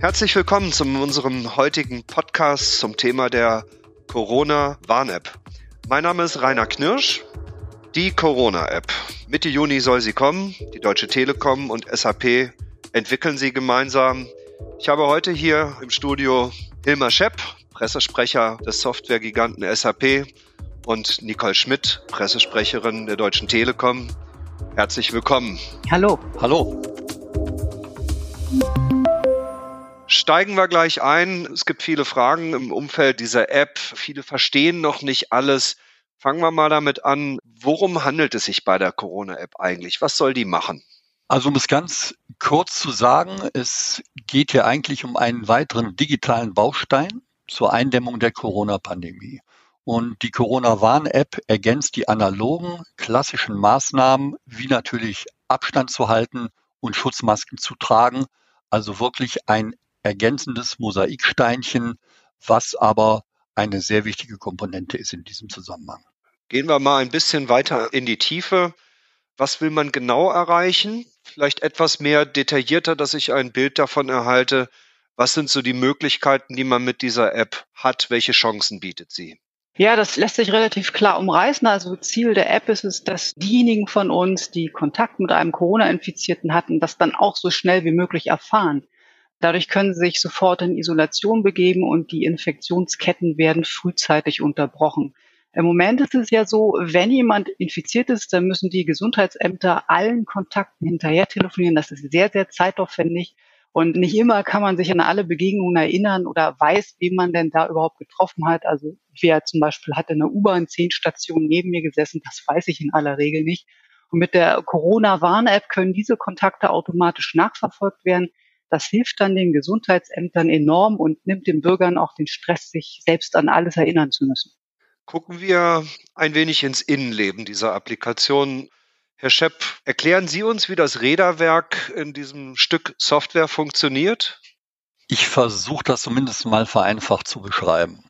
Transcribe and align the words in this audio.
Herzlich 0.00 0.34
willkommen 0.36 0.72
zu 0.72 0.84
unserem 0.84 1.56
heutigen 1.56 2.04
Podcast 2.04 2.78
zum 2.78 2.96
Thema 2.96 3.28
der 3.30 3.64
Corona-Warn-App. 4.12 5.32
Mein 5.88 6.04
Name 6.04 6.22
ist 6.22 6.40
Rainer 6.40 6.66
Knirsch. 6.66 7.24
Die 7.94 8.10
Corona-App. 8.10 8.86
Mitte 9.28 9.48
Juni 9.48 9.80
soll 9.80 10.00
sie 10.00 10.12
kommen. 10.12 10.54
Die 10.74 10.80
Deutsche 10.80 11.08
Telekom 11.08 11.70
und 11.70 11.86
SAP 11.90 12.52
entwickeln 12.92 13.38
sie 13.38 13.52
gemeinsam. 13.52 14.26
Ich 14.78 14.88
habe 14.88 15.06
heute 15.06 15.32
hier 15.32 15.76
im 15.82 15.90
Studio 15.90 16.52
Hilmar 16.84 17.10
Schepp, 17.10 17.36
Pressesprecher 17.72 18.58
des 18.66 18.80
Softwaregiganten 18.80 19.64
SAP 19.74 20.26
und 20.86 21.22
Nicole 21.22 21.54
Schmidt, 21.54 22.02
Pressesprecherin 22.08 23.06
der 23.06 23.16
Deutschen 23.16 23.48
Telekom. 23.48 24.08
Herzlich 24.76 25.12
willkommen. 25.12 25.58
Hallo. 25.90 26.18
Hallo. 26.40 26.80
Steigen 30.06 30.56
wir 30.56 30.68
gleich 30.68 31.02
ein. 31.02 31.46
Es 31.52 31.64
gibt 31.64 31.82
viele 31.82 32.04
Fragen 32.04 32.54
im 32.54 32.72
Umfeld 32.72 33.20
dieser 33.20 33.50
App. 33.50 33.78
Viele 33.78 34.22
verstehen 34.22 34.80
noch 34.80 35.02
nicht 35.02 35.32
alles. 35.32 35.76
Fangen 36.16 36.40
wir 36.40 36.50
mal 36.50 36.70
damit 36.70 37.04
an. 37.04 37.38
Worum 37.44 38.04
handelt 38.04 38.34
es 38.34 38.46
sich 38.46 38.64
bei 38.64 38.78
der 38.78 38.92
Corona-App 38.92 39.60
eigentlich? 39.60 40.00
Was 40.00 40.16
soll 40.16 40.34
die 40.34 40.44
machen? 40.44 40.82
Also 41.28 41.50
um 41.50 41.56
es 41.56 41.68
ganz 41.68 42.14
kurz 42.38 42.78
zu 42.78 42.90
sagen, 42.90 43.50
es 43.52 44.02
geht 44.26 44.52
hier 44.52 44.64
eigentlich 44.66 45.04
um 45.04 45.16
einen 45.16 45.46
weiteren 45.46 45.94
digitalen 45.94 46.54
Baustein 46.54 47.20
zur 47.46 47.72
Eindämmung 47.72 48.18
der 48.18 48.32
Corona-Pandemie. 48.32 49.40
Und 49.84 50.22
die 50.22 50.30
Corona-Warn-App 50.30 51.38
ergänzt 51.46 51.96
die 51.96 52.08
analogen, 52.08 52.82
klassischen 52.96 53.56
Maßnahmen, 53.56 54.36
wie 54.46 54.68
natürlich 54.68 55.26
Abstand 55.48 55.90
zu 55.90 56.08
halten 56.08 56.48
und 56.80 56.96
Schutzmasken 56.96 57.58
zu 57.58 57.74
tragen. 57.74 58.26
Also 58.70 59.00
wirklich 59.00 59.48
ein 59.48 59.74
ergänzendes 60.02 60.78
Mosaiksteinchen, 60.78 61.98
was 62.46 62.74
aber 62.74 63.24
eine 63.54 63.80
sehr 63.80 64.04
wichtige 64.04 64.38
Komponente 64.38 64.96
ist 64.96 65.12
in 65.12 65.24
diesem 65.24 65.48
Zusammenhang. 65.48 66.04
Gehen 66.48 66.68
wir 66.68 66.78
mal 66.78 66.98
ein 66.98 67.10
bisschen 67.10 67.48
weiter 67.48 67.92
in 67.92 68.06
die 68.06 68.18
Tiefe. 68.18 68.74
Was 69.36 69.60
will 69.60 69.70
man 69.70 69.92
genau 69.92 70.30
erreichen? 70.30 71.04
Vielleicht 71.22 71.62
etwas 71.62 72.00
mehr 72.00 72.24
detaillierter, 72.24 72.96
dass 72.96 73.14
ich 73.14 73.32
ein 73.32 73.52
Bild 73.52 73.78
davon 73.78 74.08
erhalte. 74.08 74.68
Was 75.16 75.34
sind 75.34 75.50
so 75.50 75.62
die 75.62 75.72
Möglichkeiten, 75.74 76.56
die 76.56 76.64
man 76.64 76.84
mit 76.84 77.02
dieser 77.02 77.34
App 77.34 77.66
hat? 77.74 78.10
Welche 78.10 78.32
Chancen 78.32 78.80
bietet 78.80 79.10
sie? 79.12 79.40
Ja, 79.78 79.94
das 79.94 80.16
lässt 80.16 80.34
sich 80.34 80.52
relativ 80.52 80.92
klar 80.92 81.20
umreißen. 81.20 81.68
Also 81.68 81.94
Ziel 81.94 82.34
der 82.34 82.52
App 82.52 82.68
ist 82.68 82.84
es, 82.84 83.04
dass 83.04 83.34
diejenigen 83.36 83.86
von 83.86 84.10
uns, 84.10 84.50
die 84.50 84.66
Kontakt 84.66 85.20
mit 85.20 85.30
einem 85.30 85.52
Corona-Infizierten 85.52 86.52
hatten, 86.52 86.80
das 86.80 86.98
dann 86.98 87.14
auch 87.14 87.36
so 87.36 87.50
schnell 87.50 87.84
wie 87.84 87.92
möglich 87.92 88.26
erfahren. 88.26 88.82
Dadurch 89.38 89.68
können 89.68 89.94
sie 89.94 90.00
sich 90.06 90.20
sofort 90.20 90.62
in 90.62 90.76
Isolation 90.76 91.44
begeben 91.44 91.84
und 91.84 92.10
die 92.10 92.24
Infektionsketten 92.24 93.38
werden 93.38 93.62
frühzeitig 93.64 94.42
unterbrochen. 94.42 95.14
Im 95.52 95.64
Moment 95.64 96.00
ist 96.00 96.14
es 96.16 96.30
ja 96.30 96.44
so, 96.44 96.74
wenn 96.80 97.12
jemand 97.12 97.48
infiziert 97.48 98.10
ist, 98.10 98.32
dann 98.32 98.46
müssen 98.46 98.70
die 98.70 98.84
Gesundheitsämter 98.84 99.88
allen 99.88 100.24
Kontakten 100.24 100.88
hinterher 100.88 101.26
telefonieren. 101.26 101.76
Das 101.76 101.92
ist 101.92 102.10
sehr, 102.10 102.30
sehr 102.30 102.48
zeitaufwendig. 102.48 103.36
Und 103.72 103.96
nicht 103.96 104.16
immer 104.16 104.42
kann 104.42 104.62
man 104.62 104.76
sich 104.76 104.90
an 104.90 105.00
alle 105.00 105.24
Begegnungen 105.24 105.76
erinnern 105.76 106.26
oder 106.26 106.56
weiß, 106.58 106.96
wen 106.98 107.14
man 107.14 107.32
denn 107.32 107.50
da 107.50 107.68
überhaupt 107.68 107.98
getroffen 107.98 108.48
hat. 108.48 108.66
Also 108.66 108.96
wer 109.20 109.44
zum 109.44 109.60
Beispiel 109.60 109.94
hat 109.94 110.10
in 110.10 110.18
der 110.18 110.28
U-Bahn 110.28 110.68
zehn 110.68 110.90
Stationen 110.90 111.46
neben 111.46 111.70
mir 111.70 111.82
gesessen, 111.82 112.20
das 112.24 112.42
weiß 112.46 112.68
ich 112.68 112.80
in 112.80 112.92
aller 112.92 113.18
Regel 113.18 113.44
nicht. 113.44 113.66
Und 114.10 114.20
mit 114.20 114.34
der 114.34 114.62
Corona-Warn-App 114.64 115.68
können 115.68 115.92
diese 115.92 116.16
Kontakte 116.16 116.70
automatisch 116.70 117.34
nachverfolgt 117.34 118.04
werden. 118.04 118.30
Das 118.70 118.86
hilft 118.86 119.20
dann 119.20 119.34
den 119.34 119.52
Gesundheitsämtern 119.52 120.48
enorm 120.48 120.96
und 120.96 121.26
nimmt 121.26 121.46
den 121.46 121.60
Bürgern 121.60 121.98
auch 121.98 122.14
den 122.14 122.26
Stress, 122.26 122.70
sich 122.70 123.00
selbst 123.04 123.36
an 123.36 123.48
alles 123.48 123.76
erinnern 123.76 124.10
zu 124.10 124.26
müssen. 124.26 124.52
Gucken 125.04 125.40
wir 125.40 125.86
ein 126.14 126.34
wenig 126.34 126.64
ins 126.64 126.82
Innenleben 126.82 127.44
dieser 127.44 127.74
Applikation. 127.74 128.68
Herr 129.20 129.30
Schepp, 129.30 129.64
erklären 129.84 130.28
Sie 130.28 130.44
uns, 130.44 130.68
wie 130.68 130.76
das 130.76 131.00
Räderwerk 131.00 131.92
in 131.96 132.12
diesem 132.12 132.54
Stück 132.54 132.94
Software 132.98 133.48
funktioniert? 133.48 134.40
Ich 135.08 135.26
versuche 135.26 135.82
das 135.82 136.02
zumindest 136.02 136.46
mal 136.46 136.66
vereinfacht 136.66 137.26
zu 137.26 137.40
beschreiben. 137.40 138.04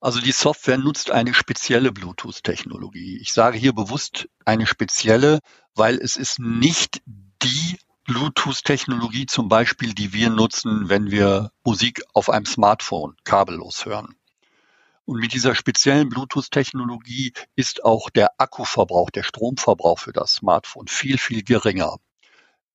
Also 0.00 0.20
die 0.20 0.30
Software 0.30 0.78
nutzt 0.78 1.10
eine 1.10 1.34
spezielle 1.34 1.90
Bluetooth-Technologie. 1.90 3.18
Ich 3.20 3.32
sage 3.32 3.58
hier 3.58 3.72
bewusst 3.72 4.28
eine 4.44 4.68
spezielle, 4.68 5.40
weil 5.74 5.96
es 5.96 6.14
ist 6.14 6.38
nicht 6.38 7.02
die 7.04 7.78
Bluetooth-Technologie 8.04 9.26
zum 9.26 9.48
Beispiel, 9.48 9.92
die 9.92 10.12
wir 10.12 10.30
nutzen, 10.30 10.88
wenn 10.88 11.10
wir 11.10 11.50
Musik 11.64 12.00
auf 12.12 12.30
einem 12.30 12.46
Smartphone 12.46 13.16
kabellos 13.24 13.86
hören. 13.86 14.14
Und 15.06 15.20
mit 15.20 15.34
dieser 15.34 15.54
speziellen 15.54 16.08
Bluetooth-Technologie 16.08 17.34
ist 17.56 17.84
auch 17.84 18.08
der 18.08 18.40
Akkuverbrauch, 18.40 19.10
der 19.10 19.22
Stromverbrauch 19.22 19.98
für 19.98 20.12
das 20.12 20.32
Smartphone 20.32 20.88
viel, 20.88 21.18
viel 21.18 21.42
geringer. 21.42 21.98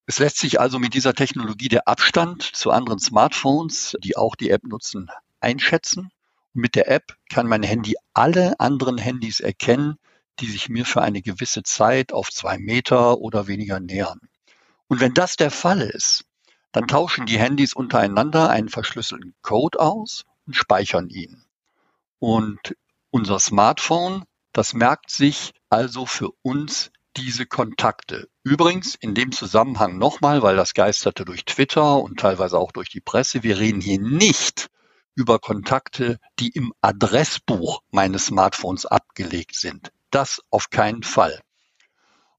Es 0.05 0.19
lässt 0.19 0.37
sich 0.37 0.59
also 0.59 0.77
mit 0.77 0.93
dieser 0.93 1.15
Technologie 1.15 1.69
der 1.69 1.87
Abstand 1.87 2.43
zu 2.43 2.69
anderen 2.69 2.99
Smartphones, 2.99 3.97
die 4.03 4.15
auch 4.15 4.35
die 4.35 4.51
App 4.51 4.63
nutzen, 4.63 5.09
einschätzen. 5.39 6.11
Und 6.53 6.61
mit 6.61 6.75
der 6.75 6.87
App 6.89 7.17
kann 7.31 7.47
mein 7.47 7.63
Handy 7.63 7.95
alle 8.13 8.59
anderen 8.59 8.99
Handys 8.99 9.39
erkennen, 9.39 9.97
die 10.39 10.47
sich 10.47 10.69
mir 10.69 10.85
für 10.85 11.01
eine 11.01 11.23
gewisse 11.23 11.63
Zeit 11.63 12.13
auf 12.13 12.29
zwei 12.29 12.59
Meter 12.59 13.17
oder 13.17 13.47
weniger 13.47 13.79
nähern. 13.79 14.19
Und 14.87 14.99
wenn 14.99 15.15
das 15.15 15.35
der 15.35 15.51
Fall 15.51 15.81
ist, 15.81 16.25
dann 16.71 16.87
tauschen 16.87 17.25
die 17.25 17.39
Handys 17.39 17.73
untereinander 17.73 18.49
einen 18.49 18.69
verschlüsselten 18.69 19.33
Code 19.41 19.79
aus 19.79 20.25
und 20.45 20.55
speichern 20.55 21.09
ihn. 21.09 21.43
Und 22.19 22.75
unser 23.11 23.39
Smartphone, 23.39 24.23
das 24.53 24.73
merkt 24.73 25.09
sich 25.09 25.53
also 25.69 26.05
für 26.05 26.31
uns 26.41 26.91
diese 27.17 27.45
Kontakte. 27.45 28.29
Übrigens 28.43 28.95
in 28.95 29.15
dem 29.15 29.31
Zusammenhang 29.31 29.97
nochmal, 29.97 30.41
weil 30.41 30.55
das 30.55 30.73
geisterte 30.73 31.25
durch 31.25 31.45
Twitter 31.45 31.97
und 31.97 32.19
teilweise 32.19 32.57
auch 32.57 32.71
durch 32.71 32.89
die 32.89 33.01
Presse, 33.01 33.43
wir 33.43 33.57
reden 33.57 33.81
hier 33.81 33.99
nicht 33.99 34.67
über 35.15 35.39
Kontakte, 35.39 36.19
die 36.39 36.49
im 36.49 36.73
Adressbuch 36.81 37.81
meines 37.91 38.27
Smartphones 38.27 38.85
abgelegt 38.85 39.55
sind. 39.55 39.91
Das 40.11 40.41
auf 40.49 40.69
keinen 40.69 41.03
Fall. 41.03 41.41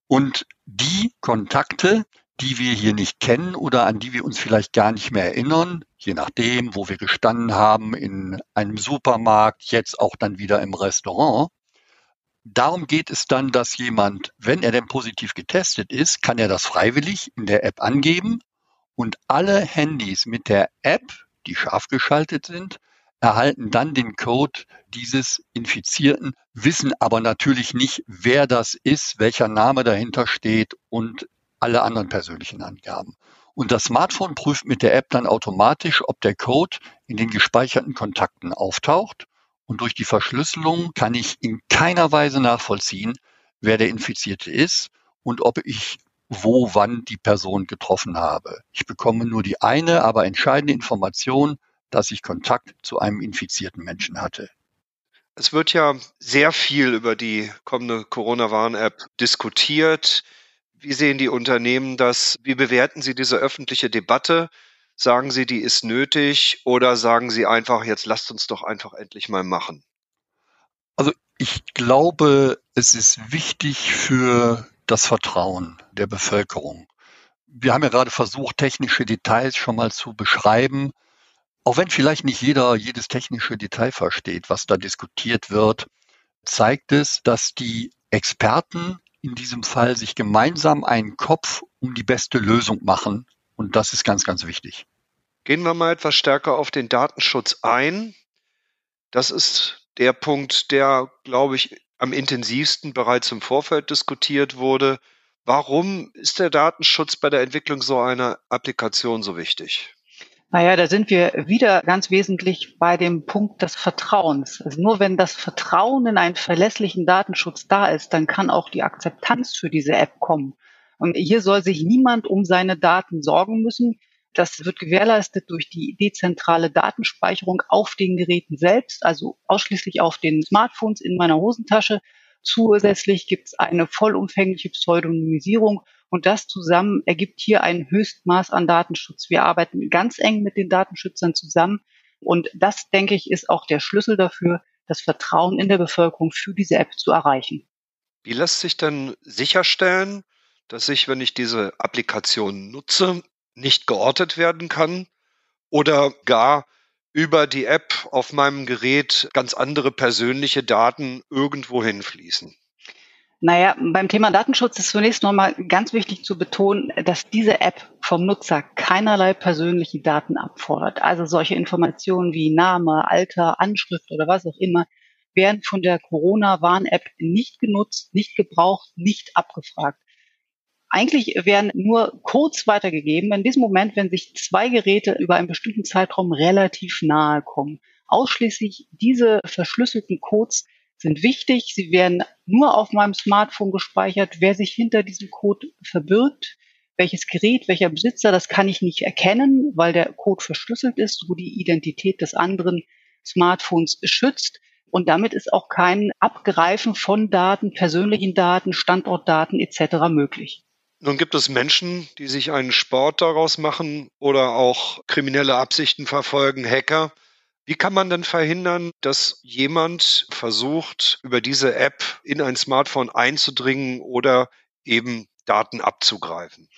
Und 0.06 0.46
die 0.64 1.14
Kontakte, 1.20 2.04
die 2.40 2.58
wir 2.58 2.72
hier 2.72 2.94
nicht 2.94 3.20
kennen 3.20 3.54
oder 3.54 3.86
an 3.86 3.98
die 3.98 4.12
wir 4.12 4.24
uns 4.24 4.38
vielleicht 4.38 4.72
gar 4.72 4.92
nicht 4.92 5.10
mehr 5.10 5.24
erinnern, 5.24 5.84
je 5.98 6.14
nachdem, 6.14 6.74
wo 6.74 6.88
wir 6.88 6.96
gestanden 6.96 7.54
haben, 7.54 7.94
in 7.94 8.40
einem 8.54 8.78
Supermarkt, 8.78 9.64
jetzt 9.64 10.00
auch 10.00 10.16
dann 10.18 10.38
wieder 10.38 10.62
im 10.62 10.72
Restaurant. 10.72 11.50
Darum 12.44 12.86
geht 12.86 13.10
es 13.10 13.26
dann, 13.26 13.52
dass 13.52 13.76
jemand, 13.76 14.32
wenn 14.38 14.62
er 14.62 14.72
denn 14.72 14.86
positiv 14.86 15.34
getestet 15.34 15.92
ist, 15.92 16.22
kann 16.22 16.38
er 16.38 16.48
das 16.48 16.64
freiwillig 16.64 17.30
in 17.36 17.44
der 17.44 17.64
App 17.64 17.82
angeben 17.82 18.40
und 18.94 19.16
alle 19.28 19.60
Handys 19.60 20.24
mit 20.24 20.48
der 20.48 20.70
App, 20.82 21.02
die 21.46 21.54
scharf 21.54 21.88
geschaltet 21.88 22.46
sind, 22.46 22.78
erhalten 23.20 23.70
dann 23.70 23.92
den 23.92 24.16
Code 24.16 24.62
dieses 24.88 25.42
Infizierten, 25.52 26.32
wissen 26.54 26.92
aber 27.00 27.20
natürlich 27.20 27.74
nicht, 27.74 28.02
wer 28.06 28.46
das 28.46 28.74
ist, 28.82 29.18
welcher 29.18 29.48
Name 29.48 29.84
dahinter 29.84 30.26
steht 30.26 30.72
und 30.88 31.26
alle 31.60 31.82
anderen 31.82 32.08
persönlichen 32.08 32.62
Angaben. 32.62 33.16
Und 33.54 33.72
das 33.72 33.84
Smartphone 33.84 34.34
prüft 34.34 34.64
mit 34.64 34.82
der 34.82 34.94
App 34.94 35.10
dann 35.10 35.26
automatisch, 35.26 36.02
ob 36.06 36.20
der 36.20 36.34
Code 36.34 36.78
in 37.06 37.16
den 37.16 37.30
gespeicherten 37.30 37.94
Kontakten 37.94 38.52
auftaucht. 38.52 39.26
Und 39.66 39.80
durch 39.80 39.94
die 39.94 40.04
Verschlüsselung 40.04 40.92
kann 40.94 41.14
ich 41.14 41.36
in 41.40 41.60
keiner 41.68 42.10
Weise 42.10 42.40
nachvollziehen, 42.40 43.12
wer 43.60 43.78
der 43.78 43.88
Infizierte 43.88 44.50
ist 44.50 44.88
und 45.22 45.42
ob 45.42 45.58
ich 45.64 45.98
wo, 46.30 46.74
wann 46.74 47.04
die 47.04 47.16
Person 47.16 47.66
getroffen 47.66 48.16
habe. 48.16 48.60
Ich 48.72 48.86
bekomme 48.86 49.26
nur 49.26 49.42
die 49.42 49.60
eine, 49.60 50.04
aber 50.04 50.24
entscheidende 50.24 50.72
Information, 50.72 51.58
dass 51.90 52.12
ich 52.12 52.22
Kontakt 52.22 52.74
zu 52.82 53.00
einem 53.00 53.20
infizierten 53.20 53.84
Menschen 53.84 54.20
hatte. 54.20 54.48
Es 55.34 55.52
wird 55.52 55.72
ja 55.72 55.96
sehr 56.18 56.52
viel 56.52 56.94
über 56.94 57.16
die 57.16 57.50
kommende 57.64 58.04
Corona-Warn-App 58.04 59.06
diskutiert. 59.18 60.22
Wie 60.82 60.94
sehen 60.94 61.18
die 61.18 61.28
Unternehmen 61.28 61.98
das? 61.98 62.38
Wie 62.42 62.54
bewerten 62.54 63.02
Sie 63.02 63.14
diese 63.14 63.36
öffentliche 63.36 63.90
Debatte? 63.90 64.48
Sagen 64.96 65.30
Sie, 65.30 65.44
die 65.44 65.60
ist 65.60 65.84
nötig 65.84 66.62
oder 66.64 66.96
sagen 66.96 67.30
Sie 67.30 67.44
einfach, 67.44 67.84
jetzt 67.84 68.06
lasst 68.06 68.30
uns 68.30 68.46
doch 68.46 68.62
einfach 68.62 68.94
endlich 68.94 69.28
mal 69.28 69.44
machen? 69.44 69.84
Also 70.96 71.12
ich 71.36 71.64
glaube, 71.74 72.62
es 72.74 72.94
ist 72.94 73.30
wichtig 73.30 73.92
für 73.92 74.66
das 74.86 75.06
Vertrauen 75.06 75.76
der 75.92 76.06
Bevölkerung. 76.06 76.86
Wir 77.46 77.74
haben 77.74 77.82
ja 77.82 77.90
gerade 77.90 78.10
versucht, 78.10 78.56
technische 78.56 79.04
Details 79.04 79.56
schon 79.56 79.76
mal 79.76 79.92
zu 79.92 80.14
beschreiben. 80.14 80.92
Auch 81.62 81.76
wenn 81.76 81.90
vielleicht 81.90 82.24
nicht 82.24 82.40
jeder 82.40 82.74
jedes 82.74 83.08
technische 83.08 83.58
Detail 83.58 83.92
versteht, 83.92 84.48
was 84.48 84.64
da 84.64 84.78
diskutiert 84.78 85.50
wird, 85.50 85.88
zeigt 86.44 86.92
es, 86.92 87.20
dass 87.22 87.52
die 87.54 87.92
Experten 88.10 88.98
in 89.22 89.34
diesem 89.34 89.62
Fall 89.62 89.96
sich 89.96 90.14
gemeinsam 90.14 90.84
einen 90.84 91.16
Kopf 91.16 91.62
um 91.80 91.94
die 91.94 92.02
beste 92.02 92.38
Lösung 92.38 92.80
machen 92.82 93.26
Und 93.56 93.76
das 93.76 93.92
ist 93.92 94.04
ganz, 94.04 94.24
ganz 94.24 94.46
wichtig. 94.46 94.86
Gehen 95.44 95.62
wir 95.62 95.74
mal 95.74 95.92
etwas 95.92 96.14
stärker 96.14 96.56
auf 96.56 96.70
den 96.70 96.88
Datenschutz 96.88 97.58
ein. 97.62 98.14
Das 99.10 99.30
ist 99.30 99.86
der 99.98 100.14
Punkt, 100.14 100.70
der, 100.70 101.10
glaube 101.24 101.56
ich, 101.56 101.76
am 101.98 102.14
intensivsten 102.14 102.94
bereits 102.94 103.30
im 103.32 103.42
Vorfeld 103.42 103.90
diskutiert 103.90 104.56
wurde. 104.56 104.98
Warum 105.44 106.10
ist 106.14 106.38
der 106.38 106.48
Datenschutz 106.48 107.16
bei 107.16 107.28
der 107.28 107.42
Entwicklung 107.42 107.82
so 107.82 108.00
einer 108.00 108.38
Applikation 108.48 109.22
so 109.22 109.36
wichtig? 109.36 109.94
Naja, 110.52 110.74
da 110.74 110.88
sind 110.88 111.10
wir 111.10 111.44
wieder 111.46 111.80
ganz 111.82 112.10
wesentlich 112.10 112.76
bei 112.80 112.96
dem 112.96 113.24
Punkt 113.24 113.62
des 113.62 113.76
Vertrauens. 113.76 114.60
Also 114.60 114.82
nur 114.82 114.98
wenn 114.98 115.16
das 115.16 115.32
Vertrauen 115.32 116.06
in 116.06 116.18
einen 116.18 116.34
verlässlichen 116.34 117.06
Datenschutz 117.06 117.68
da 117.68 117.86
ist, 117.86 118.12
dann 118.12 118.26
kann 118.26 118.50
auch 118.50 118.68
die 118.68 118.82
Akzeptanz 118.82 119.54
für 119.54 119.70
diese 119.70 119.92
App 119.92 120.18
kommen. 120.18 120.54
Und 120.98 121.16
hier 121.16 121.40
soll 121.40 121.62
sich 121.62 121.84
niemand 121.84 122.26
um 122.26 122.44
seine 122.44 122.76
Daten 122.76 123.22
sorgen 123.22 123.62
müssen. 123.62 124.00
Das 124.34 124.64
wird 124.64 124.80
gewährleistet 124.80 125.44
durch 125.48 125.70
die 125.70 125.96
dezentrale 126.00 126.68
Datenspeicherung 126.68 127.62
auf 127.68 127.94
den 127.94 128.16
Geräten 128.16 128.56
selbst, 128.56 129.04
also 129.04 129.38
ausschließlich 129.46 130.00
auf 130.00 130.18
den 130.18 130.42
Smartphones 130.42 131.00
in 131.00 131.16
meiner 131.16 131.36
Hosentasche. 131.36 132.00
Zusätzlich 132.42 133.28
gibt 133.28 133.48
es 133.48 133.54
eine 133.58 133.86
vollumfängliche 133.86 134.70
Pseudonymisierung 134.70 135.82
und 136.10 136.26
das 136.26 136.46
zusammen 136.48 137.02
ergibt 137.06 137.40
hier 137.40 137.62
ein 137.62 137.88
Höchstmaß 137.88 138.50
an 138.50 138.66
Datenschutz. 138.66 139.30
Wir 139.30 139.44
arbeiten 139.44 139.88
ganz 139.90 140.18
eng 140.18 140.42
mit 140.42 140.56
den 140.56 140.68
Datenschützern 140.68 141.34
zusammen. 141.34 141.80
Und 142.18 142.50
das, 142.52 142.90
denke 142.90 143.14
ich, 143.14 143.30
ist 143.30 143.48
auch 143.48 143.64
der 143.66 143.80
Schlüssel 143.80 144.16
dafür, 144.16 144.62
das 144.86 145.00
Vertrauen 145.00 145.60
in 145.60 145.68
der 145.68 145.78
Bevölkerung 145.78 146.32
für 146.32 146.52
diese 146.52 146.76
App 146.76 146.98
zu 146.98 147.12
erreichen. 147.12 147.68
Wie 148.24 148.32
lässt 148.32 148.60
sich 148.60 148.76
denn 148.76 149.14
sicherstellen, 149.22 150.24
dass 150.68 150.88
ich, 150.88 151.06
wenn 151.08 151.20
ich 151.20 151.32
diese 151.32 151.72
Applikation 151.78 152.70
nutze, 152.70 153.22
nicht 153.54 153.86
geortet 153.86 154.36
werden 154.36 154.68
kann 154.68 155.06
oder 155.70 156.12
gar 156.24 156.66
über 157.12 157.46
die 157.46 157.64
App 157.64 158.08
auf 158.10 158.32
meinem 158.32 158.66
Gerät 158.66 159.28
ganz 159.32 159.54
andere 159.54 159.92
persönliche 159.92 160.62
Daten 160.62 161.22
irgendwo 161.30 161.82
hinfließen? 161.82 162.56
Naja, 163.42 163.74
beim 163.80 164.08
Thema 164.08 164.30
Datenschutz 164.30 164.78
ist 164.78 164.90
zunächst 164.90 165.22
nochmal 165.22 165.54
ganz 165.54 165.94
wichtig 165.94 166.24
zu 166.24 166.36
betonen, 166.36 166.92
dass 167.06 167.30
diese 167.30 167.62
App 167.62 167.90
vom 168.02 168.26
Nutzer 168.26 168.60
keinerlei 168.60 169.32
persönliche 169.32 170.02
Daten 170.02 170.36
abfordert. 170.36 171.00
Also 171.00 171.24
solche 171.24 171.54
Informationen 171.54 172.34
wie 172.34 172.54
Name, 172.54 173.10
Alter, 173.10 173.58
Anschrift 173.58 174.10
oder 174.10 174.28
was 174.28 174.44
auch 174.44 174.58
immer 174.58 174.86
werden 175.34 175.62
von 175.64 175.80
der 175.80 175.98
Corona-Warn-App 175.98 177.04
nicht 177.18 177.60
genutzt, 177.60 178.14
nicht 178.14 178.36
gebraucht, 178.36 178.90
nicht 178.96 179.30
abgefragt. 179.34 179.98
Eigentlich 180.90 181.34
werden 181.44 181.70
nur 181.72 182.20
Codes 182.22 182.66
weitergegeben 182.66 183.32
in 183.32 183.42
diesem 183.42 183.62
Moment, 183.62 183.96
wenn 183.96 184.10
sich 184.10 184.34
zwei 184.34 184.68
Geräte 184.68 185.16
über 185.18 185.36
einen 185.36 185.48
bestimmten 185.48 185.84
Zeitraum 185.84 186.32
relativ 186.32 186.98
nahe 187.00 187.40
kommen. 187.40 187.80
Ausschließlich 188.06 188.88
diese 188.90 189.40
verschlüsselten 189.46 190.20
Codes 190.20 190.66
sind 191.00 191.22
wichtig. 191.22 191.72
Sie 191.74 191.90
werden 191.90 192.22
nur 192.46 192.76
auf 192.76 192.92
meinem 192.92 193.14
Smartphone 193.14 193.72
gespeichert. 193.72 194.36
Wer 194.40 194.54
sich 194.54 194.72
hinter 194.72 195.02
diesem 195.02 195.30
Code 195.30 195.68
verbirgt, 195.82 196.56
welches 196.96 197.26
Gerät, 197.26 197.66
welcher 197.66 197.88
Besitzer, 197.88 198.30
das 198.30 198.48
kann 198.48 198.68
ich 198.68 198.82
nicht 198.82 199.02
erkennen, 199.02 199.72
weil 199.74 199.92
der 199.92 200.12
Code 200.12 200.44
verschlüsselt 200.44 200.98
ist, 200.98 201.24
wo 201.28 201.34
die 201.34 201.58
Identität 201.60 202.20
des 202.20 202.34
anderen 202.34 202.82
Smartphones 203.26 203.98
schützt. 204.04 204.60
Und 204.90 205.08
damit 205.08 205.32
ist 205.32 205.52
auch 205.52 205.68
kein 205.68 206.10
Abgreifen 206.18 206.94
von 206.94 207.30
Daten, 207.30 207.72
persönlichen 207.72 208.34
Daten, 208.34 208.72
Standortdaten 208.72 209.60
etc. 209.60 210.08
möglich. 210.10 210.64
Nun 210.98 211.16
gibt 211.16 211.34
es 211.34 211.48
Menschen, 211.48 212.08
die 212.18 212.26
sich 212.26 212.52
einen 212.52 212.72
Sport 212.72 213.22
daraus 213.22 213.56
machen 213.56 214.08
oder 214.18 214.50
auch 214.50 215.00
kriminelle 215.06 215.54
Absichten 215.54 216.06
verfolgen, 216.06 216.68
Hacker. 216.68 217.12
Wie 217.70 217.76
kann 217.76 217.94
man 217.94 218.10
denn 218.10 218.24
verhindern, 218.24 218.90
dass 219.00 219.38
jemand 219.44 220.26
versucht, 220.30 221.20
über 221.22 221.40
diese 221.40 221.76
App 221.76 222.02
in 222.24 222.42
ein 222.42 222.56
Smartphone 222.56 223.10
einzudringen 223.10 224.00
oder 224.00 224.48
eben 224.84 225.28
Daten 225.46 225.80
abzugreifen? 225.80 226.68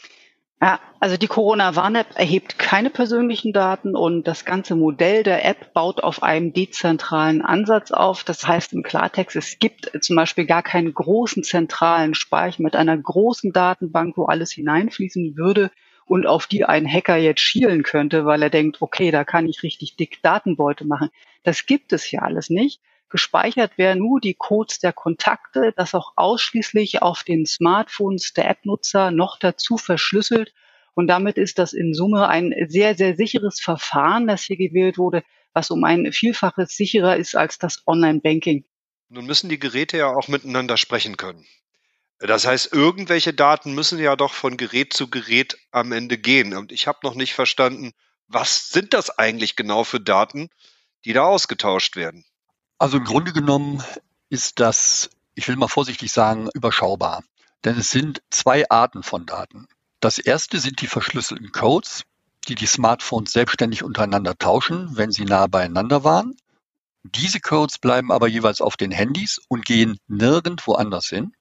Ja, 0.61 0.81
also 1.01 1.17
die 1.17 1.29
Corona-Warn-App 1.29 2.09
erhebt 2.17 2.59
keine 2.59 2.91
persönlichen 2.91 3.55
Daten 3.55 3.97
und 3.97 4.25
das 4.25 4.45
ganze 4.45 4.77
Modell 4.77 5.23
der 5.23 5.47
App 5.47 5.73
baut 5.73 6.03
auf 6.03 6.23
einem 6.23 6.53
dezentralen 6.53 7.41
Ansatz 7.41 7.91
auf. 7.91 8.23
Das 8.23 8.47
heißt 8.47 8.75
im 8.75 8.83
Klartext, 8.83 9.35
es 9.35 9.59
gibt 9.59 9.91
zum 10.05 10.17
Beispiel 10.17 10.45
gar 10.45 10.63
keinen 10.63 10.93
großen 10.93 11.43
zentralen 11.43 12.15
Speicher 12.15 12.63
mit 12.63 12.77
einer 12.77 12.99
großen 12.99 13.55
Datenbank, 13.55 14.19
wo 14.19 14.27
alles 14.27 14.53
hineinfließen 14.53 15.39
würde, 15.39 15.71
und 16.07 16.27
auf 16.27 16.47
die 16.47 16.65
ein 16.65 16.87
Hacker 16.87 17.17
jetzt 17.17 17.41
schielen 17.41 17.83
könnte, 17.83 18.25
weil 18.25 18.43
er 18.43 18.51
denkt, 18.51 18.83
okay, 18.83 19.11
da 19.11 19.25
kann 19.25 19.49
ich 19.49 19.63
richtig 19.63 19.97
dick 19.97 20.23
Datenbeute 20.23 20.85
machen. 20.85 21.11
Das 21.43 21.67
gibt 21.67 21.93
es 21.93 22.11
ja 22.11 22.21
alles 22.23 22.51
nicht. 22.51 22.81
Gespeichert 23.09 23.77
werden 23.77 23.99
nur 23.99 24.21
die 24.21 24.35
Codes 24.35 24.79
der 24.79 24.95
Kontakte, 24.95 25.75
das 25.77 25.95
auch 25.95 26.13
ausschließlich 26.17 27.03
auf 27.03 27.25
den 27.25 27.45
Smartphones 27.45 28.33
der 28.33 28.49
App-Nutzer 28.49 29.11
noch 29.11 29.39
dazu 29.39 29.77
verschlüsselt. 29.77 30.55
Und 30.95 31.09
damit 31.09 31.37
ist 31.37 31.59
das 31.59 31.75
in 31.75 31.93
Summe 31.93 32.29
ein 32.29 32.55
sehr, 32.69 32.95
sehr 32.95 33.15
sicheres 33.15 33.61
Verfahren, 33.61 34.27
das 34.27 34.45
hier 34.45 34.57
gewählt 34.57 34.97
wurde, 34.97 35.25
was 35.53 35.71
um 35.71 35.85
ein 35.85 36.11
Vielfaches 36.13 36.77
sicherer 36.77 37.17
ist 37.17 37.37
als 37.37 37.59
das 37.59 37.83
Online-Banking. 37.87 38.65
Nun 39.11 39.27
müssen 39.27 39.51
die 39.51 39.59
Geräte 39.59 39.99
ja 39.99 40.07
auch 40.07 40.29
miteinander 40.29 40.79
sprechen 40.79 41.19
können. 41.19 41.45
Das 42.27 42.47
heißt, 42.47 42.73
irgendwelche 42.73 43.35
Daten 43.35 43.75
müssen 43.75 43.99
ja 43.99 44.15
doch 44.15 44.33
von 44.33 44.57
Gerät 44.57 44.93
zu 44.93 45.11
Gerät 45.11 45.59
am 45.73 45.91
Ende 45.91 46.19
gehen. 46.19 46.55
Und 46.55 46.71
ich 46.71 46.87
habe 46.87 47.01
noch 47.03 47.15
nicht 47.15 47.35
verstanden, 47.35 47.93
was 48.29 48.69
sind 48.69 48.95
das 48.95 49.11
eigentlich 49.19 49.57
genau 49.57 49.83
für 49.83 50.01
Daten, 50.01 50.49
die 51.05 51.13
da 51.13 51.25
ausgetauscht 51.25 51.97
werden? 51.97 52.25
Also 52.79 52.99
im 52.99 53.05
Grunde 53.05 53.33
genommen 53.33 53.83
ist 54.29 54.61
das, 54.61 55.11
ich 55.35 55.49
will 55.49 55.57
mal 55.57 55.69
vorsichtig 55.69 56.13
sagen, 56.13 56.49
überschaubar. 56.55 57.25
Denn 57.65 57.77
es 57.77 57.91
sind 57.91 58.23
zwei 58.31 58.69
Arten 58.71 59.03
von 59.03 59.27
Daten. 59.27 59.67
Das 59.99 60.19
erste 60.19 60.61
sind 60.61 60.81
die 60.81 60.87
verschlüsselten 60.87 61.51
Codes, 61.51 62.05
die 62.49 62.55
die 62.55 62.67
Smartphones 62.67 63.33
selbstständig 63.33 63.83
untereinander 63.83 64.37
tauschen, 64.39 64.97
wenn 64.97 65.11
sie 65.11 65.25
nah 65.25 65.49
beieinander 65.49 66.05
waren. 66.05 66.37
Diese 67.03 67.41
Codes 67.41 67.79
bleiben 67.79 68.13
aber 68.13 68.29
jeweils 68.29 68.61
auf 68.61 68.77
den 68.77 68.93
Handys 68.93 69.41
und 69.49 69.65
gehen 69.65 69.99
nirgendwo 70.07 70.75
anders 70.75 71.07
hin. 71.07 71.35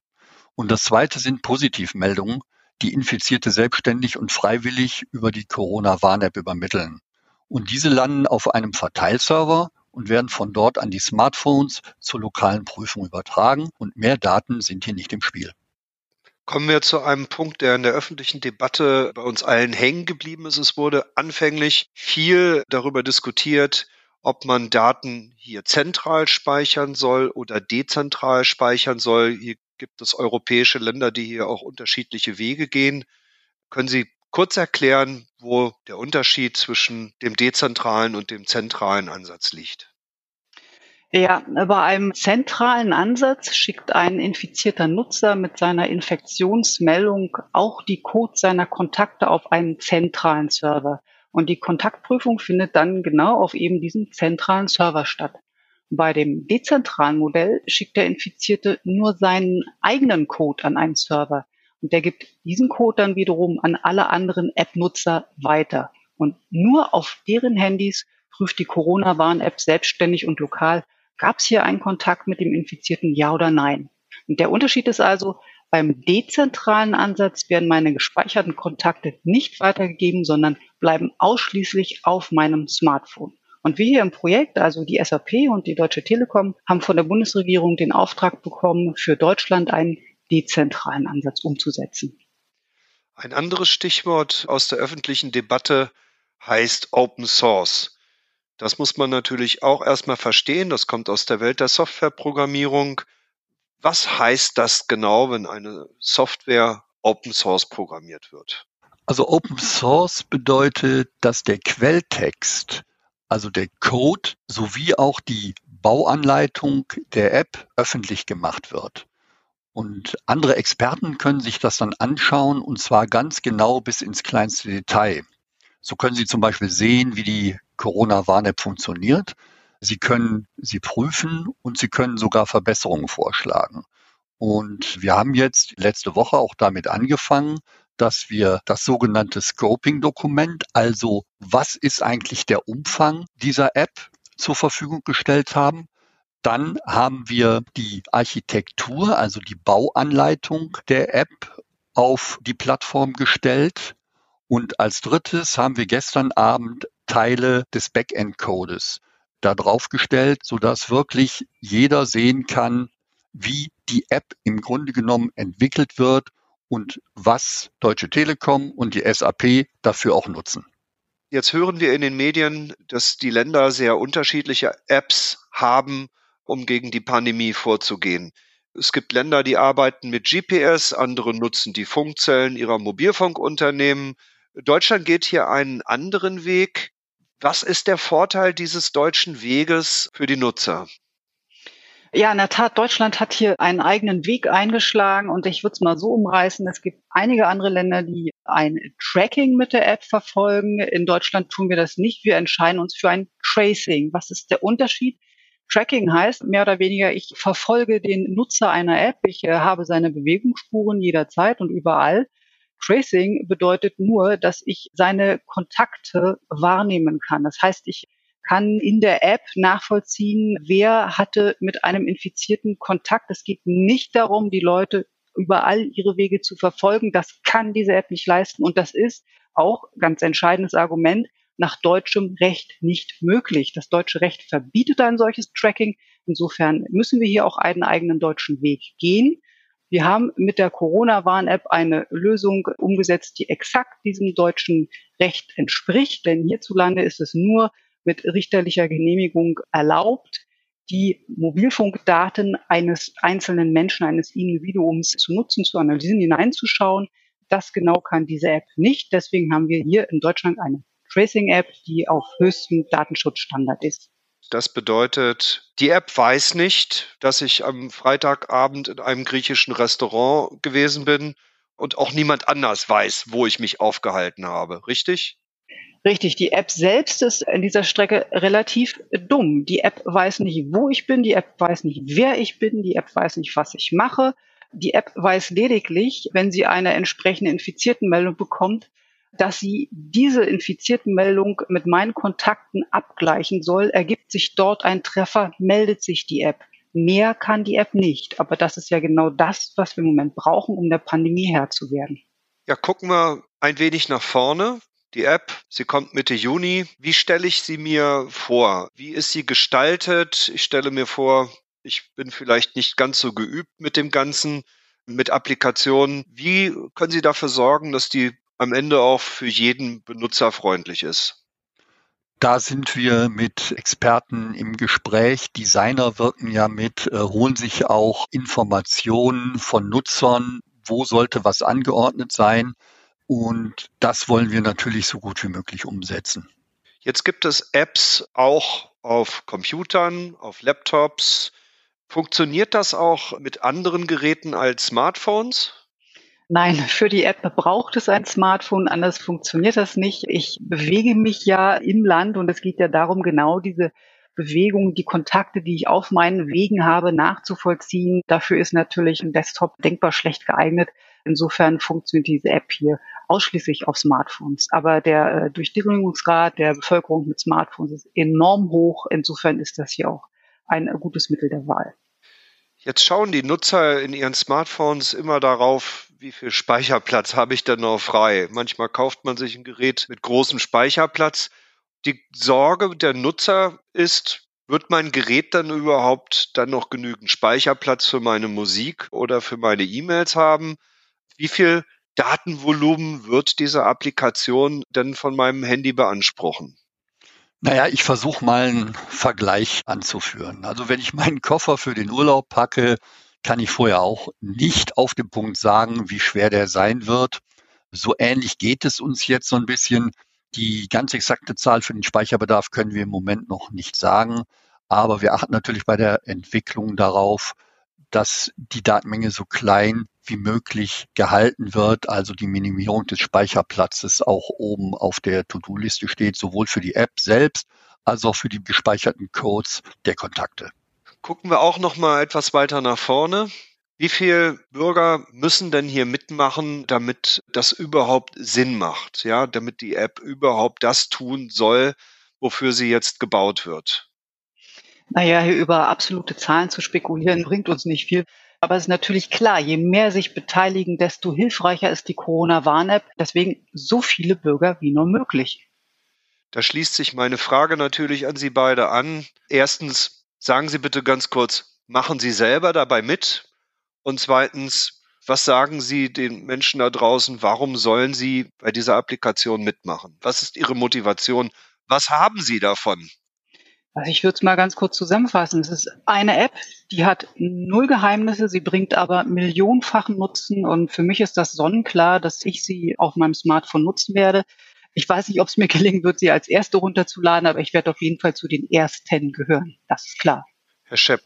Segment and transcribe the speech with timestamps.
[0.55, 2.41] Und das zweite sind Positivmeldungen,
[2.81, 6.99] die Infizierte selbstständig und freiwillig über die Corona-Warn-App übermitteln.
[7.47, 12.65] Und diese landen auf einem Verteilserver und werden von dort an die Smartphones zur lokalen
[12.65, 15.51] Prüfung übertragen und mehr Daten sind hier nicht im Spiel.
[16.45, 20.45] Kommen wir zu einem Punkt, der in der öffentlichen Debatte bei uns allen hängen geblieben
[20.45, 20.57] ist.
[20.57, 23.87] Es wurde anfänglich viel darüber diskutiert,
[24.21, 29.37] ob man Daten hier zentral speichern soll oder dezentral speichern soll.
[29.37, 33.03] Hier gibt es europäische Länder, die hier auch unterschiedliche Wege gehen.
[33.71, 39.91] Können Sie kurz erklären, wo der Unterschied zwischen dem dezentralen und dem zentralen Ansatz liegt?
[41.11, 48.39] Ja, bei einem zentralen Ansatz schickt ein infizierter Nutzer mit seiner Infektionsmeldung auch die Codes
[48.39, 51.01] seiner Kontakte auf einen zentralen Server.
[51.31, 55.33] Und die Kontaktprüfung findet dann genau auf eben diesem zentralen Server statt.
[55.93, 61.45] Bei dem dezentralen Modell schickt der Infizierte nur seinen eigenen Code an einen Server
[61.81, 65.91] und der gibt diesen Code dann wiederum an alle anderen App-Nutzer weiter.
[66.15, 70.85] Und nur auf deren Handys prüft die Corona-Warn-App selbstständig und lokal,
[71.17, 73.89] gab es hier einen Kontakt mit dem Infizierten, ja oder nein.
[74.29, 80.57] Und der Unterschied ist also, beim dezentralen Ansatz werden meine gespeicherten Kontakte nicht weitergegeben, sondern
[80.79, 83.33] bleiben ausschließlich auf meinem Smartphone.
[83.63, 87.03] Und wir hier im Projekt, also die SAP und die Deutsche Telekom, haben von der
[87.03, 89.97] Bundesregierung den Auftrag bekommen, für Deutschland einen
[90.31, 92.17] dezentralen Ansatz umzusetzen.
[93.15, 95.91] Ein anderes Stichwort aus der öffentlichen Debatte
[96.43, 97.97] heißt Open Source.
[98.57, 100.69] Das muss man natürlich auch erstmal verstehen.
[100.69, 103.01] Das kommt aus der Welt der Softwareprogrammierung.
[103.81, 108.65] Was heißt das genau, wenn eine Software Open Source programmiert wird?
[109.05, 112.83] Also Open Source bedeutet, dass der Quelltext,
[113.31, 119.07] also der Code sowie auch die Bauanleitung der App öffentlich gemacht wird.
[119.71, 124.67] Und andere Experten können sich das dann anschauen und zwar ganz genau bis ins kleinste
[124.67, 125.23] Detail.
[125.79, 129.33] So können Sie zum Beispiel sehen, wie die Corona-Warn-App funktioniert.
[129.79, 133.85] Sie können sie prüfen und Sie können sogar Verbesserungen vorschlagen.
[134.39, 137.59] Und wir haben jetzt letzte Woche auch damit angefangen,
[138.01, 145.01] dass wir das sogenannte Scoping-Dokument, also was ist eigentlich der Umfang dieser App zur Verfügung
[145.05, 145.85] gestellt haben.
[146.41, 151.61] Dann haben wir die Architektur, also die Bauanleitung der App
[151.93, 153.95] auf die Plattform gestellt.
[154.47, 159.01] Und als drittes haben wir gestern Abend Teile des Backend-Codes
[159.41, 162.89] da drauf gestellt, sodass wirklich jeder sehen kann,
[163.31, 166.29] wie die App im Grunde genommen entwickelt wird
[166.71, 170.65] und was Deutsche Telekom und die SAP dafür auch nutzen.
[171.29, 176.07] Jetzt hören wir in den Medien, dass die Länder sehr unterschiedliche Apps haben,
[176.45, 178.31] um gegen die Pandemie vorzugehen.
[178.73, 184.15] Es gibt Länder, die arbeiten mit GPS, andere nutzen die Funkzellen ihrer Mobilfunkunternehmen.
[184.53, 186.93] Deutschland geht hier einen anderen Weg.
[187.41, 190.87] Was ist der Vorteil dieses deutschen Weges für die Nutzer?
[192.13, 195.79] Ja, in der Tat, Deutschland hat hier einen eigenen Weg eingeschlagen und ich würde es
[195.79, 196.67] mal so umreißen.
[196.67, 200.79] Es gibt einige andere Länder, die ein Tracking mit der App verfolgen.
[200.79, 202.25] In Deutschland tun wir das nicht.
[202.25, 204.11] Wir entscheiden uns für ein Tracing.
[204.11, 205.19] Was ist der Unterschied?
[205.71, 209.19] Tracking heißt mehr oder weniger, ich verfolge den Nutzer einer App.
[209.25, 212.27] Ich äh, habe seine Bewegungsspuren jederzeit und überall.
[212.81, 217.45] Tracing bedeutet nur, dass ich seine Kontakte wahrnehmen kann.
[217.45, 218.09] Das heißt, ich
[218.47, 223.29] kann in der App nachvollziehen, wer hatte mit einem Infizierten Kontakt.
[223.29, 227.11] Es geht nicht darum, die Leute überall ihre Wege zu verfolgen.
[227.11, 228.63] Das kann diese App nicht leisten.
[228.63, 233.73] Und das ist auch ganz entscheidendes Argument nach deutschem Recht nicht möglich.
[233.73, 235.95] Das deutsche Recht verbietet ein solches Tracking.
[236.25, 239.41] Insofern müssen wir hier auch einen eigenen deutschen Weg gehen.
[239.89, 244.87] Wir haben mit der Corona-Warn-App eine Lösung umgesetzt, die exakt diesem deutschen
[245.19, 246.25] Recht entspricht.
[246.25, 247.71] Denn hierzulande ist es nur
[248.03, 250.45] mit richterlicher Genehmigung erlaubt,
[250.89, 257.07] die Mobilfunkdaten eines einzelnen Menschen, eines Individuums zu nutzen, zu analysieren, hineinzuschauen.
[257.49, 259.13] Das genau kann diese App nicht.
[259.13, 264.09] Deswegen haben wir hier in Deutschland eine Tracing-App, die auf höchstem Datenschutzstandard ist.
[264.49, 271.05] Das bedeutet, die App weiß nicht, dass ich am Freitagabend in einem griechischen Restaurant gewesen
[271.05, 271.35] bin
[271.75, 275.37] und auch niemand anders weiß, wo ich mich aufgehalten habe, richtig?
[276.03, 279.65] Richtig, die App selbst ist in dieser Strecke relativ dumm.
[279.65, 282.95] Die App weiß nicht, wo ich bin, die App weiß nicht, wer ich bin, die
[282.95, 284.33] App weiß nicht, was ich mache.
[284.73, 288.89] Die App weiß lediglich, wenn sie eine entsprechende Infiziertenmeldung bekommt,
[289.37, 296.03] dass sie diese Infiziertenmeldung mit meinen Kontakten abgleichen soll, ergibt sich dort ein Treffer, meldet
[296.03, 296.61] sich die App.
[296.93, 298.39] Mehr kann die App nicht.
[298.39, 301.69] Aber das ist ja genau das, was wir im Moment brauchen, um der Pandemie Herr
[301.69, 302.21] zu werden.
[302.67, 304.79] Ja, gucken wir ein wenig nach vorne.
[305.13, 306.87] Die App, sie kommt Mitte Juni.
[306.97, 308.89] Wie stelle ich sie mir vor?
[308.95, 310.49] Wie ist sie gestaltet?
[310.53, 311.51] Ich stelle mir vor,
[311.83, 314.63] ich bin vielleicht nicht ganz so geübt mit dem Ganzen,
[315.05, 316.23] mit Applikationen.
[316.29, 321.43] Wie können Sie dafür sorgen, dass die am Ende auch für jeden Benutzer freundlich ist.
[322.39, 325.51] Da sind wir mit Experten im Gespräch.
[325.51, 332.31] Designer wirken ja mit, äh, holen sich auch Informationen von Nutzern, wo sollte was angeordnet
[332.31, 332.73] sein.
[333.33, 336.49] Und das wollen wir natürlich so gut wie möglich umsetzen.
[336.99, 341.53] Jetzt gibt es Apps auch auf Computern, auf Laptops.
[342.09, 345.71] Funktioniert das auch mit anderen Geräten als Smartphones?
[346.49, 350.25] Nein, für die App braucht es ein Smartphone, anders funktioniert das nicht.
[350.27, 353.93] Ich bewege mich ja im Land und es geht ja darum, genau diese
[354.35, 358.23] Bewegung, die Kontakte, die ich auf meinen Wegen habe, nachzuvollziehen.
[358.27, 360.89] Dafür ist natürlich ein Desktop denkbar schlecht geeignet.
[361.23, 362.99] Insofern funktioniert diese App hier
[363.31, 364.67] ausschließlich auf Smartphones.
[364.71, 369.05] Aber der äh, Durchdringungsgrad der Bevölkerung mit Smartphones ist enorm hoch.
[369.09, 370.27] Insofern ist das hier auch
[370.67, 371.95] ein gutes Mittel der Wahl.
[372.77, 377.79] Jetzt schauen die Nutzer in ihren Smartphones immer darauf, wie viel Speicherplatz habe ich denn
[377.79, 378.47] noch frei?
[378.51, 381.49] Manchmal kauft man sich ein Gerät mit großem Speicherplatz.
[382.05, 388.19] Die Sorge der Nutzer ist, wird mein Gerät dann überhaupt dann noch genügend Speicherplatz für
[388.19, 390.75] meine Musik oder für meine E-Mails haben?
[391.37, 391.83] Wie viel
[392.15, 396.77] Datenvolumen wird diese Applikation denn von meinem Handy beanspruchen?
[397.61, 400.65] Naja, ich versuche mal einen Vergleich anzuführen.
[400.65, 402.97] Also wenn ich meinen Koffer für den Urlaub packe,
[403.43, 407.39] kann ich vorher auch nicht auf den Punkt sagen, wie schwer der sein wird.
[407.91, 410.11] So ähnlich geht es uns jetzt so ein bisschen.
[410.55, 414.43] Die ganz exakte Zahl für den Speicherbedarf können wir im Moment noch nicht sagen.
[414.89, 417.53] Aber wir achten natürlich bei der Entwicklung darauf,
[418.11, 424.49] dass die Datenmenge so klein wie möglich gehalten wird, also die Minimierung des Speicherplatzes auch
[424.49, 427.67] oben auf der To-Do-Liste steht, sowohl für die App selbst
[428.05, 430.71] als auch für die gespeicherten Codes der Kontakte.
[431.21, 433.49] Gucken wir auch noch mal etwas weiter nach vorne.
[433.97, 439.23] Wie viele Bürger müssen denn hier mitmachen, damit das überhaupt Sinn macht?
[439.23, 441.93] Ja, damit die App überhaupt das tun soll,
[442.39, 444.10] wofür sie jetzt gebaut wird?
[445.13, 448.25] Naja, hier über absolute Zahlen zu spekulieren, bringt uns nicht viel.
[448.61, 453.03] Aber es ist natürlich klar, je mehr sich beteiligen, desto hilfreicher ist die Corona-Warn-App.
[453.19, 455.67] Deswegen so viele Bürger wie nur möglich.
[456.51, 459.25] Da schließt sich meine Frage natürlich an Sie beide an.
[459.49, 463.49] Erstens, sagen Sie bitte ganz kurz, machen Sie selber dabei mit?
[464.03, 469.63] Und zweitens, was sagen Sie den Menschen da draußen, warum sollen sie bei dieser Applikation
[469.63, 470.17] mitmachen?
[470.21, 471.51] Was ist Ihre Motivation?
[471.87, 473.09] Was haben Sie davon?
[473.93, 475.59] Also ich würde es mal ganz kurz zusammenfassen.
[475.59, 476.53] Es ist eine App,
[476.91, 482.19] die hat null Geheimnisse, sie bringt aber millionenfachen Nutzen und für mich ist das sonnenklar,
[482.19, 484.43] dass ich sie auf meinem Smartphone nutzen werde.
[484.93, 487.91] Ich weiß nicht, ob es mir gelingen wird, sie als erste runterzuladen, aber ich werde
[487.91, 489.75] auf jeden Fall zu den ersten gehören.
[489.87, 490.45] Das ist klar.
[490.83, 491.21] Herr Schepp.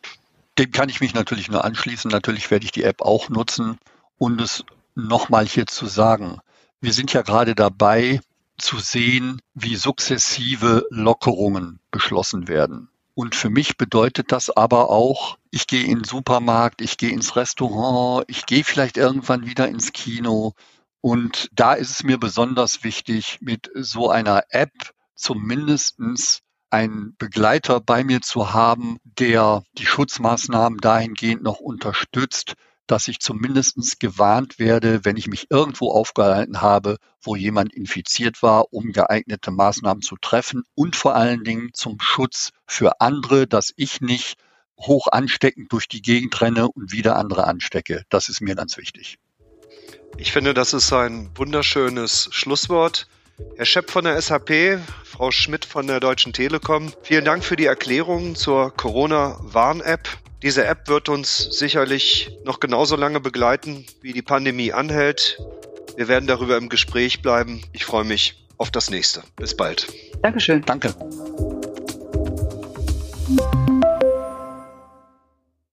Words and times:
Dem 0.57 0.71
kann 0.71 0.89
ich 0.89 1.01
mich 1.01 1.13
natürlich 1.13 1.51
nur 1.51 1.65
anschließen. 1.65 2.09
Natürlich 2.09 2.49
werde 2.49 2.65
ich 2.65 2.71
die 2.71 2.83
App 2.83 3.01
auch 3.01 3.29
nutzen 3.29 3.77
und 4.17 4.39
es 4.39 4.63
nochmal 4.95 5.45
hier 5.45 5.67
zu 5.67 5.85
sagen. 5.85 6.39
Wir 6.79 6.93
sind 6.93 7.11
ja 7.13 7.21
gerade 7.21 7.55
dabei, 7.55 8.21
zu 8.57 8.79
sehen, 8.79 9.41
wie 9.53 9.75
sukzessive 9.75 10.85
Lockerungen 10.89 11.79
beschlossen 11.91 12.47
werden. 12.47 12.89
Und 13.13 13.33
für 13.33 13.49
mich 13.49 13.77
bedeutet 13.77 14.31
das 14.31 14.49
aber 14.49 14.89
auch, 14.89 15.37
ich 15.49 15.67
gehe 15.67 15.85
in 15.85 15.99
den 15.99 16.03
Supermarkt, 16.03 16.81
ich 16.81 16.97
gehe 16.97 17.11
ins 17.11 17.35
Restaurant, 17.37 18.25
ich 18.27 18.45
gehe 18.45 18.65
vielleicht 18.65 18.97
irgendwann 18.97 19.45
wieder 19.45 19.67
ins 19.69 19.93
Kino. 19.93 20.53
Und 20.99 21.49
da 21.53 21.73
ist 21.73 21.91
es 21.91 22.03
mir 22.03 22.17
besonders 22.17 22.83
wichtig, 22.83 23.37
mit 23.39 23.71
so 23.73 24.09
einer 24.09 24.43
App 24.49 24.73
zumindestens 25.15 26.41
einen 26.69 27.15
Begleiter 27.17 27.79
bei 27.79 28.03
mir 28.03 28.21
zu 28.21 28.53
haben, 28.53 28.97
der 29.03 29.63
die 29.77 29.85
Schutzmaßnahmen 29.85 30.79
dahingehend 30.79 31.41
noch 31.41 31.61
unterstützt, 31.61 32.55
dass 32.87 33.07
ich 33.07 33.19
zumindest 33.19 33.99
gewarnt 33.99 34.59
werde, 34.59 35.03
wenn 35.03 35.17
ich 35.17 35.27
mich 35.27 35.47
irgendwo 35.49 35.91
aufgehalten 35.91 36.61
habe, 36.61 36.97
wo 37.21 37.35
jemand 37.35 37.73
infiziert 37.73 38.41
war, 38.43 38.73
um 38.73 38.91
geeignete 38.91 39.51
Maßnahmen 39.51 40.01
zu 40.01 40.15
treffen 40.17 40.63
und 40.75 40.95
vor 40.95 41.15
allen 41.15 41.43
Dingen 41.43 41.71
zum 41.73 41.99
Schutz 41.99 42.51
für 42.67 43.01
andere, 43.01 43.47
dass 43.47 43.73
ich 43.75 44.01
nicht 44.01 44.37
hoch 44.79 45.07
ansteckend 45.07 45.71
durch 45.71 45.87
die 45.87 46.01
Gegend 46.01 46.39
renne 46.41 46.67
und 46.67 46.91
wieder 46.91 47.15
andere 47.15 47.45
anstecke. 47.47 48.03
Das 48.09 48.29
ist 48.29 48.41
mir 48.41 48.55
ganz 48.55 48.77
wichtig. 48.77 49.17
Ich 50.17 50.31
finde, 50.31 50.53
das 50.53 50.73
ist 50.73 50.93
ein 50.93 51.29
wunderschönes 51.35 52.29
Schlusswort. 52.31 53.07
Herr 53.57 53.65
Schepp 53.65 53.91
von 53.91 54.05
der 54.05 54.21
SAP, 54.21 54.79
Frau 55.03 55.31
Schmidt 55.31 55.65
von 55.65 55.87
der 55.87 55.99
Deutschen 55.99 56.31
Telekom, 56.31 56.93
vielen 57.01 57.25
Dank 57.25 57.43
für 57.43 57.57
die 57.57 57.65
Erklärungen 57.65 58.35
zur 58.35 58.71
Corona-Warn-App. 58.75 60.07
Diese 60.45 60.63
App 60.63 60.87
wird 60.89 61.09
uns 61.09 61.57
sicherlich 61.57 62.29
noch 62.43 62.59
genauso 62.59 62.95
lange 62.95 63.19
begleiten, 63.19 63.83
wie 64.01 64.13
die 64.13 64.21
Pandemie 64.21 64.71
anhält. 64.71 65.41
Wir 65.95 66.07
werden 66.07 66.27
darüber 66.27 66.55
im 66.55 66.69
Gespräch 66.69 67.23
bleiben. 67.23 67.63
Ich 67.73 67.83
freue 67.83 68.03
mich 68.03 68.45
auf 68.57 68.69
das 68.69 68.91
nächste. 68.91 69.23
Bis 69.37 69.57
bald. 69.57 69.87
Dankeschön. 70.21 70.61
Danke. 70.61 70.93